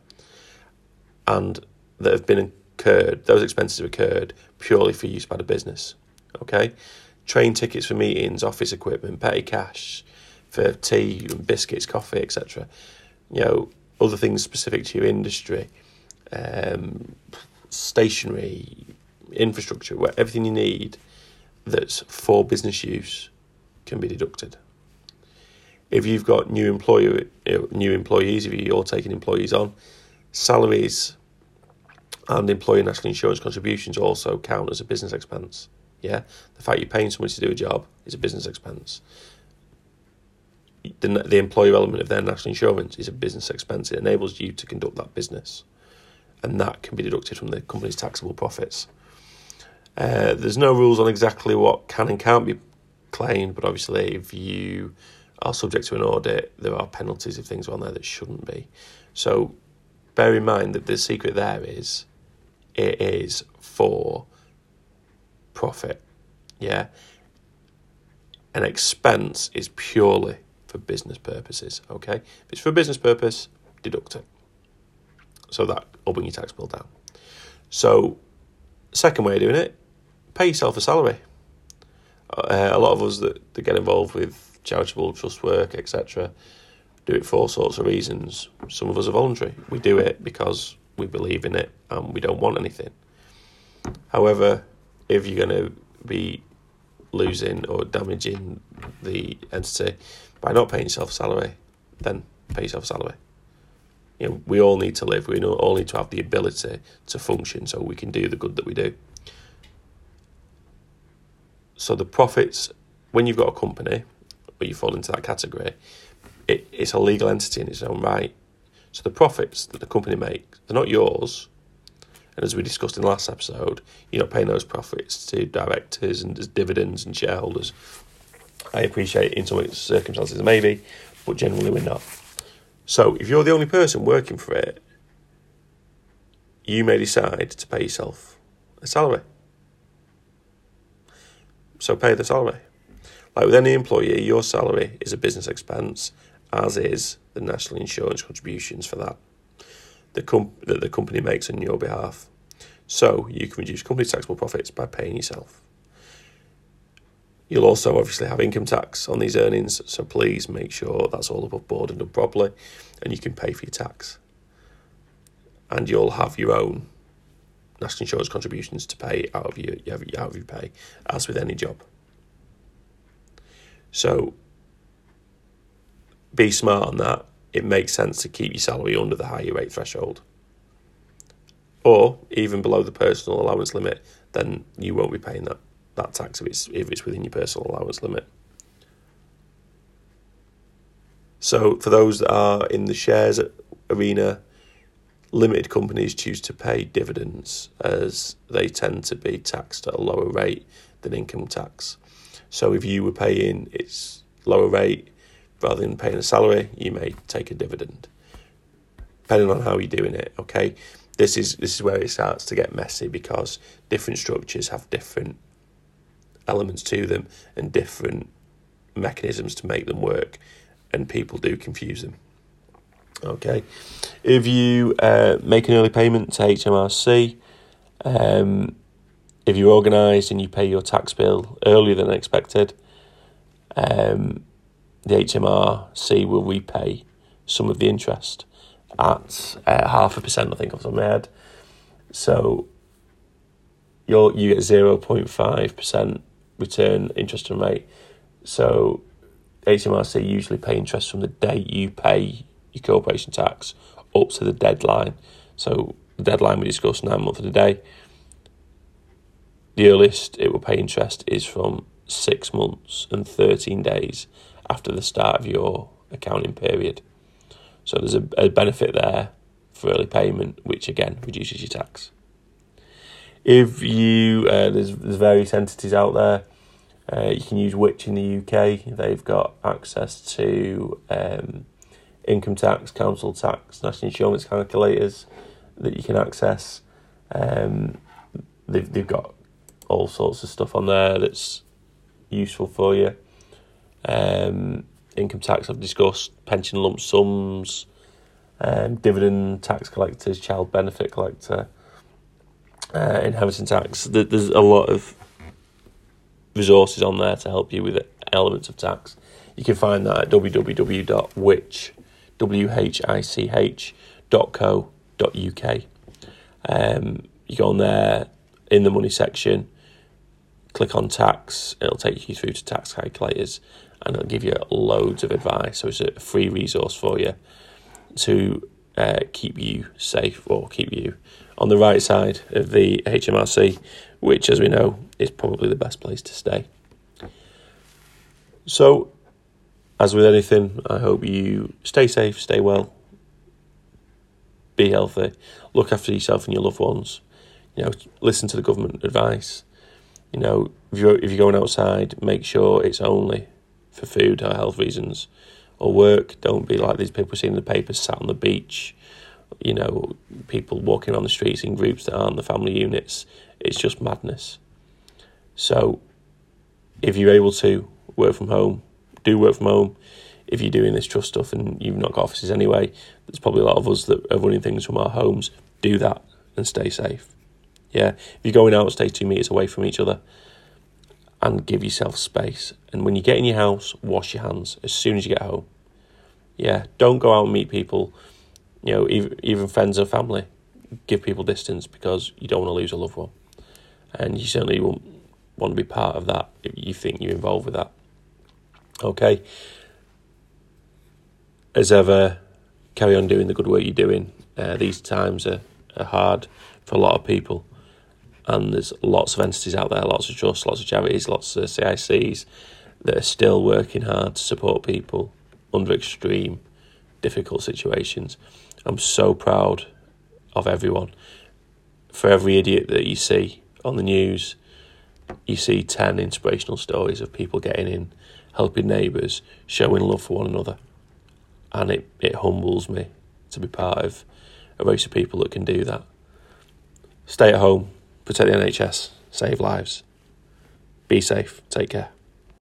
And 1.27 1.59
that 1.99 2.13
have 2.13 2.27
been 2.27 2.53
incurred, 2.79 3.25
those 3.27 3.43
expenses 3.43 3.79
have 3.79 3.87
occurred 3.87 4.35
purely 4.59 4.93
for 4.93 5.07
use 5.07 5.27
by 5.27 5.37
the 5.37 5.45
business. 5.45 5.95
Okay? 6.43 6.73
Train 7.25 7.55
tickets 7.55 7.87
for 7.87 7.95
meetings, 7.95 8.43
office 8.43 8.73
equipment, 8.73 9.21
petty 9.21 9.43
cash 9.43 10.05
for 10.51 10.73
tea 10.73 11.27
and 11.31 11.47
biscuits, 11.47 11.87
coffee, 11.87 12.21
etc. 12.21 12.69
You 13.31 13.41
know, 13.41 13.71
other 14.01 14.17
things 14.17 14.43
specific 14.43 14.85
to 14.87 14.99
your 14.99 15.07
industry, 15.07 15.69
um, 16.33 17.15
stationery, 17.71 18.87
infrastructure, 19.33 19.97
everything 20.17 20.45
you 20.45 20.53
need 20.53 20.97
that's 21.65 22.01
for 22.07 22.45
business 22.45 22.85
use 22.85 23.29
can 23.87 24.01
be 24.01 24.09
deducted. 24.09 24.57
If 25.91 26.05
you've 26.05 26.25
got 26.25 26.51
new 26.51 26.69
employer, 26.71 27.23
new 27.71 27.93
employees, 27.93 28.45
if 28.45 28.53
you're 28.53 28.85
taking 28.85 29.13
employees 29.13 29.53
on, 29.53 29.73
salaries 30.33 31.17
and 32.29 32.51
employer 32.51 32.83
national 32.83 33.09
insurance 33.09 33.41
contributions 33.41 33.97
also 33.97 34.37
count 34.39 34.71
as 34.71 34.81
a 34.81 34.85
business 34.85 35.13
expense. 35.13 35.69
Yeah, 36.03 36.23
the 36.55 36.63
fact 36.63 36.81
you're 36.81 36.89
paying 36.89 37.11
someone 37.11 37.31
to 37.31 37.41
do 37.41 37.51
a 37.51 37.55
job 37.55 37.87
is 38.05 38.15
a 38.15 38.19
business 38.19 38.47
expense. 38.47 39.01
The, 41.01 41.09
the 41.09 41.39
employer 41.39 41.75
element 41.75 42.03
of 42.03 42.09
their 42.09 42.23
national 42.23 42.51
insurance 42.51 42.97
is 42.97 43.09
a 43.09 43.13
business 43.13 43.51
expense. 43.51 43.91
It 43.91 43.99
enables 43.99 44.39
you 44.39 44.53
to 44.53 44.67
conduct 44.67 44.97
that 44.97 45.15
business, 45.15 45.65
and 46.43 46.61
that 46.61 46.83
can 46.83 46.97
be 46.97 47.03
deducted 47.03 47.39
from 47.39 47.49
the 47.49 47.61
company's 47.61 47.97
taxable 47.97 48.35
profits. 48.35 48.89
Uh, 49.97 50.35
there's 50.35 50.59
no 50.59 50.73
rules 50.73 51.01
on 51.01 51.09
exactly 51.09 51.55
what 51.55 51.89
can 51.89 52.09
and 52.09 52.21
can't 52.21 52.45
be 52.45 52.59
claimed, 53.11 53.55
but 53.55 53.65
obviously, 53.65 54.15
if 54.15 54.33
you 54.35 54.95
are 55.43 55.55
subject 55.55 55.87
to 55.89 55.95
an 55.95 56.03
audit, 56.03 56.53
there 56.59 56.75
are 56.75 56.87
penalties 56.87 57.39
if 57.39 57.47
things 57.47 57.69
are 57.69 57.73
on 57.73 57.81
there 57.81 57.93
that 57.93 58.05
shouldn't 58.05 58.47
be. 58.47 58.69
So, 59.15 59.55
bear 60.15 60.35
in 60.35 60.45
mind 60.45 60.75
that 60.75 60.87
the 60.87 60.97
secret 60.97 61.35
there 61.35 61.63
is 61.63 62.07
it 62.77 63.01
is 63.01 63.45
for 63.59 64.27
profit. 65.55 66.03
Yeah. 66.61 66.87
An 68.55 68.63
expense 68.63 69.51
is 69.55 69.69
purely 69.77 70.37
for 70.67 70.79
business 70.79 71.19
purposes. 71.19 71.81
Okay. 71.91 72.17
If 72.17 72.47
it's 72.51 72.61
for 72.61 72.73
business 72.73 72.97
purpose, 72.97 73.49
deduct 73.83 74.17
it. 74.17 74.25
So 75.51 75.65
that 75.67 75.85
will 76.05 76.13
bring 76.13 76.27
your 76.27 76.33
tax 76.33 76.53
bill 76.53 76.67
down. 76.67 76.87
So, 77.71 78.19
second 78.93 79.25
way 79.25 79.35
of 79.35 79.41
doing 79.41 79.57
it, 79.57 79.77
pay 80.35 80.47
yourself 80.47 80.77
a 80.77 80.81
salary. 80.81 81.17
Uh, 82.31 82.71
a 82.73 82.79
lot 82.79 82.93
of 82.93 83.03
us 83.03 83.19
that, 83.19 83.55
that 83.55 83.63
get 83.63 83.77
involved 83.77 84.15
with 84.15 84.59
charitable 84.65 85.13
trust 85.13 85.43
work, 85.43 85.75
etc., 85.75 86.31
do 87.07 87.13
it 87.13 87.25
for 87.25 87.37
all 87.37 87.49
sorts 87.49 87.79
of 87.79 87.87
reasons. 87.87 88.49
Some 88.69 88.89
of 88.91 88.99
us 88.99 89.07
are 89.07 89.13
voluntary. 89.13 89.55
We 89.71 89.79
do 89.79 89.99
it 89.99 90.25
because 90.25 90.77
we 90.97 91.07
believe 91.07 91.45
in 91.45 91.55
it 91.55 91.71
and 91.91 92.13
we 92.13 92.21
don't 92.21 92.41
want 92.41 92.59
anything. 92.59 92.91
However, 94.09 94.65
if 95.09 95.27
you're 95.27 95.47
going 95.47 95.67
to 95.67 95.73
be 96.05 96.43
losing 97.13 97.65
or 97.67 97.85
damaging 97.85 98.61
the 99.03 99.39
entity 99.53 99.97
by 100.41 100.53
not 100.53 100.69
paying 100.69 100.85
yourself 100.85 101.13
salary, 101.13 101.53
then 102.01 102.25
pay 102.49 102.63
yourself 102.63 102.87
salary. 102.87 103.15
You 104.19 104.29
know, 104.29 104.43
we 104.47 104.61
all 104.61 104.79
need 104.79 104.97
to 104.97 105.05
live. 105.05 105.29
We 105.29 105.41
all 105.41 105.77
need 105.77 105.89
to 105.89 105.99
have 105.99 106.11
the 106.11 106.21
ability 106.21 106.81
to 107.07 107.19
function 107.19 107.67
so 107.67 107.81
we 107.81 107.95
can 107.95 108.11
do 108.11 108.29
the 108.29 108.37
good 108.37 108.57
that 108.57 108.65
we 108.65 108.75
do. 108.75 108.95
So 111.77 111.95
the 111.95 112.05
profits, 112.05 112.73
when 113.13 113.27
you've 113.27 113.37
got 113.37 113.49
a 113.49 113.53
company, 113.53 114.05
where 114.57 114.69
you 114.69 114.75
fall 114.75 114.95
into 114.95 115.13
that 115.13 115.23
category, 115.23 115.75
it, 116.49 116.67
it's 116.73 116.93
a 116.93 116.99
legal 116.99 117.29
entity 117.29 117.61
in 117.61 117.69
its 117.69 117.83
own 117.83 118.01
right. 118.01 118.35
So 118.93 119.03
the 119.03 119.11
profits 119.11 119.67
that 119.67 119.81
the 119.81 119.87
company 119.87 120.17
makes, 120.17 120.61
they're 120.67 120.75
not 120.75 120.89
yours. 120.89 121.49
And 122.37 122.45
as 122.45 122.57
we 122.57 122.63
discussed 122.63 122.97
in 122.97 123.03
the 123.03 123.09
last 123.09 123.29
episode, 123.29 123.81
you're 124.11 124.23
not 124.23 124.31
paying 124.31 124.47
those 124.47 124.65
profits 124.65 125.27
to 125.27 125.45
directors 125.45 126.23
and 126.23 126.39
as 126.39 126.49
dividends 126.49 127.05
and 127.05 127.17
shareholders. 127.17 127.73
I 128.73 128.83
appreciate 128.83 129.35
in 129.35 129.47
some 129.47 129.67
circumstances 129.69 130.43
maybe, 130.43 130.83
but 131.25 131.37
generally 131.37 131.71
we're 131.71 131.83
not. 131.83 132.03
So 132.85 133.17
if 133.17 133.29
you're 133.29 133.45
the 133.45 133.53
only 133.53 133.67
person 133.67 134.05
working 134.05 134.39
for 134.39 134.55
it, 134.55 134.83
you 136.65 136.85
may 136.85 136.99
decide 136.99 137.51
to 137.51 137.67
pay 137.67 137.83
yourself 137.83 138.37
a 138.83 138.87
salary. 138.87 139.21
So 141.79 141.97
pay 141.97 142.15
the 142.15 142.25
salary. 142.25 142.61
Like 143.35 143.47
with 143.47 143.55
any 143.55 143.73
employee, 143.73 144.23
your 144.23 144.43
salary 144.43 144.97
is 145.01 145.13
a 145.13 145.17
business 145.17 145.47
expense, 145.47 146.13
as 146.53 146.77
is 146.77 147.19
the 147.35 147.41
national 147.41 147.81
insurance 147.81 148.23
contributions 148.23 148.87
for 148.87 148.97
that 148.97 149.17
the 150.17 150.23
comp- 150.23 150.65
that 150.65 150.81
the 150.81 150.89
company 150.89 151.21
makes 151.21 151.49
on 151.49 151.63
your 151.63 151.79
behalf. 151.79 152.27
So 152.89 153.29
you 153.31 153.47
can 153.47 153.59
reduce 153.59 153.83
company 153.83 154.09
taxable 154.09 154.35
profits 154.35 154.71
by 154.71 154.87
paying 154.87 155.17
yourself. 155.17 155.61
You'll 157.49 157.67
also 157.67 157.97
obviously 157.99 158.27
have 158.27 158.41
income 158.41 158.65
tax 158.65 159.09
on 159.09 159.21
these 159.21 159.37
earnings, 159.37 159.81
so 159.87 160.05
please 160.05 160.49
make 160.49 160.73
sure 160.73 161.09
that's 161.13 161.31
all 161.31 161.45
above 161.45 161.69
board 161.69 161.91
and 161.91 161.99
done 162.01 162.09
properly, 162.09 162.51
and 163.03 163.13
you 163.13 163.19
can 163.19 163.35
pay 163.35 163.53
for 163.53 163.67
your 163.67 163.71
tax. 163.71 164.19
And 165.71 165.89
you'll 165.89 166.13
have 166.13 166.39
your 166.39 166.53
own 166.53 166.87
national 167.81 168.05
insurance 168.05 168.29
contributions 168.29 168.87
to 168.87 168.97
pay 168.97 169.29
out 169.35 169.47
of 169.47 169.59
your 169.59 169.75
out 170.19 170.31
of 170.31 170.37
your 170.37 170.45
pay, 170.45 170.71
as 171.11 171.29
with 171.29 171.37
any 171.37 171.55
job. 171.55 171.83
So 173.93 174.35
be 176.35 176.51
smart 176.51 176.89
on 176.89 176.97
that. 176.99 177.27
It 177.53 177.65
makes 177.65 177.93
sense 177.93 178.21
to 178.23 178.29
keep 178.29 178.53
your 178.53 178.61
salary 178.61 178.97
under 178.97 179.17
the 179.17 179.27
higher 179.27 179.53
rate 179.53 179.73
threshold. 179.73 180.21
Or 181.85 182.19
even 182.31 182.63
below 182.63 182.83
the 182.83 182.93
personal 182.93 183.41
allowance 183.41 183.73
limit, 183.75 184.05
then 184.33 184.65
you 184.77 184.95
won't 184.95 185.13
be 185.13 185.19
paying 185.19 185.45
that, 185.45 185.59
that 185.95 186.13
tax 186.13 186.41
if 186.41 186.47
it's 186.47 186.69
if 186.73 186.91
it's 186.91 187.05
within 187.05 187.23
your 187.23 187.31
personal 187.31 187.71
allowance 187.71 188.03
limit. 188.03 188.29
So 191.41 191.77
for 191.79 191.91
those 191.91 192.19
that 192.19 192.31
are 192.31 192.67
in 192.67 192.87
the 192.87 192.95
shares 192.95 193.41
arena, 193.89 194.41
limited 195.37 195.69
companies 195.69 196.15
choose 196.15 196.41
to 196.41 196.53
pay 196.53 196.85
dividends 196.85 197.69
as 197.83 198.37
they 198.49 198.69
tend 198.69 199.05
to 199.05 199.15
be 199.15 199.39
taxed 199.39 199.87
at 199.87 199.95
a 199.95 200.01
lower 200.01 200.29
rate 200.31 200.67
than 201.03 201.13
income 201.13 201.47
tax. 201.47 201.99
So 202.49 202.73
if 202.73 202.85
you 202.85 203.05
were 203.05 203.13
paying 203.13 203.69
its 203.73 204.25
lower 204.47 204.69
rate 204.69 205.09
rather 205.61 205.83
than 205.83 205.97
paying 205.97 206.17
a 206.17 206.23
salary, 206.23 206.71
you 206.77 206.91
may 206.91 207.15
take 207.29 207.51
a 207.51 207.55
dividend. 207.55 208.09
Depending 209.23 209.51
on 209.51 209.61
how 209.61 209.79
you're 209.79 209.89
doing 209.89 210.15
it, 210.15 210.33
okay? 210.39 210.75
This 211.19 211.37
is 211.37 211.57
this 211.57 211.75
is 211.75 211.83
where 211.83 211.99
it 211.99 212.11
starts 212.11 212.45
to 212.47 212.55
get 212.55 212.75
messy 212.75 213.09
because 213.09 213.59
different 213.89 214.19
structures 214.19 214.69
have 214.69 214.89
different 214.91 215.37
elements 216.47 216.83
to 216.85 217.07
them 217.07 217.27
and 217.57 217.73
different 217.73 218.29
mechanisms 218.95 219.55
to 219.57 219.67
make 219.67 219.87
them 219.87 220.01
work, 220.01 220.39
and 220.93 221.09
people 221.09 221.39
do 221.39 221.57
confuse 221.57 222.03
them. 222.03 222.15
Okay, 223.25 223.65
if 224.23 224.47
you 224.47 224.95
uh, 224.99 225.39
make 225.43 225.69
an 225.69 225.75
early 225.75 225.89
payment 225.89 226.33
to 226.35 226.43
HMRC, 226.43 227.37
um, 228.05 228.77
if 229.47 229.57
you're 229.57 229.73
organised 229.73 230.31
and 230.31 230.41
you 230.41 230.49
pay 230.49 230.67
your 230.67 230.83
tax 230.83 231.15
bill 231.15 231.57
earlier 231.65 231.95
than 231.95 232.11
expected, 232.11 232.75
um, 233.75 234.45
the 235.05 235.15
HMRC 235.15 236.27
will 236.27 236.45
repay 236.45 237.05
some 237.47 237.71
of 237.71 237.79
the 237.79 237.89
interest 237.89 238.45
at 238.99 239.57
uh, 239.67 239.89
half 239.89 240.17
a 240.17 240.21
percent, 240.21 240.53
I 240.53 240.57
think, 240.57 240.75
off 240.75 240.83
the 240.83 240.91
top 240.91 241.01
head. 241.01 241.29
So 242.13 242.67
you 244.07 244.33
you 244.37 244.55
get 244.55 244.63
zero 244.63 244.97
point 244.97 245.31
five 245.31 245.77
percent 245.77 246.23
return 246.59 247.11
interest 247.17 247.51
rate. 247.51 247.89
So 248.45 249.03
HMRC 249.67 250.27
usually 250.27 250.59
pay 250.59 250.77
interest 250.77 251.11
from 251.11 251.21
the 251.21 251.29
day 251.29 251.67
you 251.69 251.91
pay 251.91 252.47
your 252.77 252.83
corporation 252.83 253.33
tax 253.33 253.75
up 254.15 254.31
to 254.31 254.45
the 254.45 254.53
deadline. 254.53 255.15
So 255.57 255.95
the 256.17 256.23
deadline 256.23 256.61
we 256.61 256.67
discussed 256.67 257.05
nine 257.05 257.23
months 257.25 257.39
of 257.39 257.45
the 257.45 257.51
day. 257.51 257.81
The 259.77 259.89
earliest 259.91 260.39
it 260.39 260.53
will 260.53 260.61
pay 260.61 260.77
interest 260.77 261.25
is 261.27 261.45
from 261.45 261.87
six 262.07 262.55
months 262.55 263.07
and 263.11 263.27
thirteen 263.27 263.83
days 263.83 264.27
after 264.71 264.93
the 264.93 265.03
start 265.03 265.41
of 265.41 265.47
your 265.47 265.91
accounting 266.11 266.55
period. 266.55 267.03
So 267.85 267.99
there's 267.99 268.15
a, 268.15 268.27
a 268.39 268.49
benefit 268.49 268.95
there 268.95 269.31
for 269.73 269.91
early 269.91 270.07
payment, 270.07 270.61
which 270.65 270.89
again 270.89 271.19
reduces 271.25 271.61
your 271.61 271.69
tax. 271.69 272.11
If 273.45 273.83
you 273.83 274.47
uh, 274.49 274.71
there's 274.71 274.97
there's 274.97 275.17
various 275.17 275.55
entities 275.55 275.95
out 275.95 276.15
there. 276.15 276.45
Uh, 277.13 277.31
you 277.31 277.41
can 277.41 277.57
use 277.57 277.77
Which 277.77 278.09
in 278.09 278.17
the 278.17 278.39
UK. 278.39 278.85
They've 278.85 279.23
got 279.23 279.55
access 279.63 280.21
to 280.35 281.01
um, 281.09 281.65
income 282.27 282.55
tax, 282.55 282.91
council 282.91 283.33
tax, 283.33 283.83
national 283.83 284.09
insurance 284.09 284.45
calculators 284.45 285.27
that 285.79 285.97
you 285.97 286.03
can 286.03 286.17
access. 286.17 286.83
Um, 287.33 287.99
they've 288.69 288.91
they've 288.91 289.07
got 289.07 289.35
all 289.89 290.09
sorts 290.09 290.43
of 290.43 290.49
stuff 290.49 290.75
on 290.75 290.87
there 290.87 291.19
that's 291.19 291.63
useful 292.29 292.67
for 292.67 292.95
you. 292.95 293.15
Um, 294.05 294.85
income 295.17 295.41
tax 295.41 295.71
I've 295.71 295.81
discussed, 295.81 296.45
pension 296.45 296.83
lump 296.83 297.01
sums, 297.01 297.87
um, 298.61 298.97
dividend 298.97 299.63
tax 299.63 299.89
collectors, 299.89 300.41
child 300.41 300.73
benefit 300.73 301.13
collector, 301.13 301.69
uh, 302.95 303.21
inheritance 303.23 303.69
tax. 303.69 304.05
There's 304.05 304.49
a 304.49 304.61
lot 304.61 304.89
of 304.89 305.15
resources 306.55 307.03
on 307.03 307.19
there 307.19 307.37
to 307.37 307.49
help 307.49 307.73
you 307.73 307.83
with 307.83 307.99
elements 308.33 308.69
of 308.69 308.77
tax. 308.77 309.17
You 309.57 309.65
can 309.65 309.75
find 309.75 310.07
that 310.07 310.19
at 310.19 310.31
www.which, 310.31 311.93
W-H-I-C-H, 312.39 313.95
dot 314.31 314.53
co 314.53 314.91
dot 315.19 315.37
uk. 315.37 315.83
Um, 316.69 317.23
you 317.47 317.57
go 317.57 317.69
on 317.69 317.79
there 317.79 318.27
in 318.71 318.83
the 318.83 318.91
money 318.91 319.09
section, 319.09 319.69
click 320.73 320.95
on 320.95 321.09
tax, 321.09 321.77
it'll 321.81 321.97
take 321.97 322.29
you 322.29 322.35
through 322.35 322.53
to 322.53 322.65
tax 322.65 322.93
calculators 322.93 323.61
and 324.03 324.17
it'll 324.17 324.29
give 324.29 324.45
you 324.45 324.53
loads 324.71 325.25
of 325.25 325.31
advice. 325.31 325.79
So 325.79 325.89
it's 325.89 326.01
a 326.01 326.13
free 326.21 326.49
resource 326.49 326.95
for 326.95 327.19
you 327.19 327.35
to 328.17 328.69
uh, 328.97 329.21
keep 329.33 329.59
you 329.59 329.87
safe 329.97 330.43
or 330.47 330.69
keep 330.69 330.93
you 330.93 331.17
on 331.59 331.69
the 331.69 331.77
right 331.77 332.03
side 332.03 332.41
of 332.51 332.71
the 332.71 333.03
HMRC, 333.07 333.79
which, 334.21 334.51
as 334.51 334.61
we 334.61 334.69
know, 334.69 334.99
is 335.19 335.31
probably 335.31 335.69
the 335.69 335.77
best 335.77 336.01
place 336.01 336.21
to 336.23 336.35
stay. 336.35 336.67
So, 338.67 339.13
as 339.99 340.15
with 340.15 340.27
anything, 340.27 340.81
I 340.89 340.99
hope 340.99 341.25
you 341.25 341.73
stay 341.83 342.07
safe, 342.07 342.41
stay 342.41 342.61
well, 342.61 342.93
be 344.77 344.91
healthy, 344.91 345.33
look 345.73 345.93
after 345.93 346.13
yourself 346.13 346.45
and 346.45 346.55
your 346.55 346.63
loved 346.63 346.81
ones. 346.81 347.21
You 347.77 347.85
know, 347.85 347.91
listen 348.21 348.49
to 348.49 348.57
the 348.57 348.63
government 348.63 349.05
advice. 349.05 349.63
You 350.33 350.41
know, 350.41 350.71
if 350.93 350.99
you're 350.99 351.17
if 351.17 351.31
you're 351.31 351.39
going 351.39 351.57
outside, 351.57 352.21
make 352.23 352.45
sure 352.45 352.85
it's 352.85 353.01
only 353.01 353.49
for 353.91 354.07
food 354.07 354.43
or 354.43 354.55
health 354.55 354.79
reasons 354.79 355.29
or 355.79 355.93
work. 355.93 356.41
Don't 356.41 356.67
be 356.69 356.77
like 356.77 356.99
these 356.99 357.11
people 357.11 357.31
we 357.33 357.39
see 357.39 357.47
in 357.47 357.55
the 357.55 357.63
papers 357.63 357.99
sat 357.99 358.21
on 358.21 358.27
the 358.27 358.35
beach, 358.35 358.95
you 359.63 359.75
know, 359.75 360.17
people 360.49 360.81
walking 360.81 361.15
on 361.15 361.23
the 361.23 361.29
streets 361.29 361.65
in 361.65 361.75
groups 361.75 362.05
that 362.05 362.15
aren't 362.15 362.37
the 362.37 362.43
family 362.43 362.79
units. 362.79 363.27
It's 363.61 363.79
just 363.79 364.01
madness. 364.01 364.59
So, 365.55 366.01
if 367.03 367.17
you're 367.17 367.33
able 367.33 367.53
to 367.53 367.89
work 368.17 368.35
from 368.35 368.49
home, 368.49 368.83
do 369.27 369.39
work 369.39 369.57
from 369.57 369.67
home. 369.67 369.97
If 370.47 370.63
you're 370.63 370.71
doing 370.71 370.95
this 370.95 371.07
trust 371.07 371.29
stuff 371.29 371.53
and 371.53 371.77
you've 371.83 371.99
not 371.99 372.13
got 372.13 372.23
offices 372.23 372.51
anyway, 372.51 372.93
there's 373.27 373.41
probably 373.41 373.63
a 373.63 373.65
lot 373.65 373.77
of 373.77 373.89
us 373.89 374.05
that 374.05 374.25
are 374.31 374.39
running 374.39 374.61
things 374.61 374.85
from 374.85 374.97
our 374.97 375.11
homes. 375.11 375.51
Do 375.83 375.99
that 375.99 376.23
and 376.57 376.67
stay 376.67 376.89
safe. 376.89 377.27
Yeah, 377.91 378.11
if 378.11 378.39
you're 378.45 378.53
going 378.53 378.73
out, 378.73 378.93
stay 378.93 379.09
two 379.09 379.27
meters 379.27 379.51
away 379.51 379.67
from 379.67 379.85
each 379.85 379.99
other 379.99 380.21
and 381.43 381.67
give 381.67 381.83
yourself 381.83 382.17
space. 382.17 382.73
And 382.93 383.05
when 383.05 383.17
you 383.17 383.23
get 383.23 383.37
in 383.37 383.45
your 383.45 383.57
house, 383.57 383.95
wash 384.03 384.35
your 384.35 384.45
hands 384.45 384.79
as 384.85 384.93
soon 384.93 385.17
as 385.17 385.27
you 385.27 385.35
get 385.35 385.43
home. 385.43 385.67
Yeah, 386.57 386.87
don't 386.97 387.19
go 387.19 387.35
out 387.35 387.45
and 387.45 387.53
meet 387.53 387.69
people, 387.69 388.15
you 388.85 388.93
know, 388.93 389.09
even, 389.09 389.39
even 389.43 389.67
friends 389.67 389.99
or 389.99 390.07
family. 390.07 390.45
Give 391.09 391.23
people 391.23 391.43
distance 391.43 391.87
because 391.89 392.33
you 392.39 392.47
don't 392.47 392.61
want 392.61 392.71
to 392.71 392.75
lose 392.75 392.93
a 392.93 392.97
loved 392.97 393.17
one. 393.17 393.31
And 394.15 394.39
you 394.39 394.47
certainly 394.47 394.79
won't 394.79 395.03
want 395.57 395.73
to 395.73 395.77
be 395.77 395.85
part 395.85 396.15
of 396.15 396.27
that 396.27 396.49
if 396.63 396.73
you 396.77 396.95
think 396.95 397.21
you're 397.21 397.33
involved 397.33 397.65
with 397.65 397.75
that. 397.75 397.91
Okay. 399.03 399.43
As 401.75 401.93
ever, 401.93 402.39
carry 402.95 403.15
on 403.15 403.27
doing 403.27 403.47
the 403.47 403.55
good 403.55 403.67
work 403.67 403.83
you're 403.83 403.93
doing. 403.93 404.33
Uh, 404.57 404.77
these 404.77 405.01
times 405.01 405.47
are, 405.47 405.61
are 405.97 406.07
hard 406.07 406.47
for 406.85 406.95
a 406.95 406.99
lot 406.99 407.15
of 407.15 407.27
people 407.27 407.67
and 408.47 408.73
there's 408.73 408.93
lots 409.03 409.35
of 409.35 409.41
entities 409.41 409.75
out 409.75 409.91
there, 409.91 410.03
lots 410.03 410.29
of 410.29 410.37
trusts, 410.37 410.67
lots 410.67 410.81
of 410.81 410.87
charities, 410.87 411.29
lots 411.29 411.57
of 411.57 411.65
CICs 411.65 412.45
that 413.05 413.17
are 413.17 413.23
still 413.23 413.63
working 413.63 414.03
hard 414.03 414.37
to 414.37 414.43
support 414.43 414.83
people 414.83 415.33
under 415.75 415.93
extreme, 415.93 416.61
difficult 417.23 417.63
situations. 417.63 418.37
I'm 418.85 418.99
so 418.99 419.35
proud 419.35 419.87
of 420.55 420.67
everyone. 420.67 421.13
For 422.13 422.31
every 422.31 422.57
idiot 422.57 422.89
that 422.89 423.07
you 423.07 423.17
see 423.17 423.63
on 423.85 423.97
the 423.97 424.03
news, 424.03 424.55
you 425.45 425.57
see 425.57 425.83
10 425.83 426.19
inspirational 426.19 426.77
stories 426.77 427.21
of 427.21 427.33
people 427.33 427.61
getting 427.61 427.89
in, 427.89 428.13
helping 428.57 428.87
neighbours, 428.87 429.43
showing 429.67 430.03
love 430.03 430.23
for 430.23 430.39
one 430.39 430.47
another. 430.47 430.77
And 431.73 431.91
it, 431.91 432.09
it 432.21 432.37
humbles 432.37 432.89
me 432.89 433.07
to 433.51 433.61
be 433.61 433.69
part 433.69 433.99
of 433.99 434.25
a 434.79 434.85
race 434.85 435.07
of 435.07 435.13
people 435.13 435.41
that 435.41 435.51
can 435.51 435.65
do 435.65 435.85
that. 435.85 436.03
Stay 437.27 437.51
at 437.51 437.61
home, 437.61 437.91
protect 438.25 438.51
the 438.51 438.57
NHS, 438.57 439.11
save 439.31 439.61
lives. 439.61 440.03
Be 441.09 441.21
safe. 441.21 441.63
Take 441.71 441.91
care. 441.91 442.16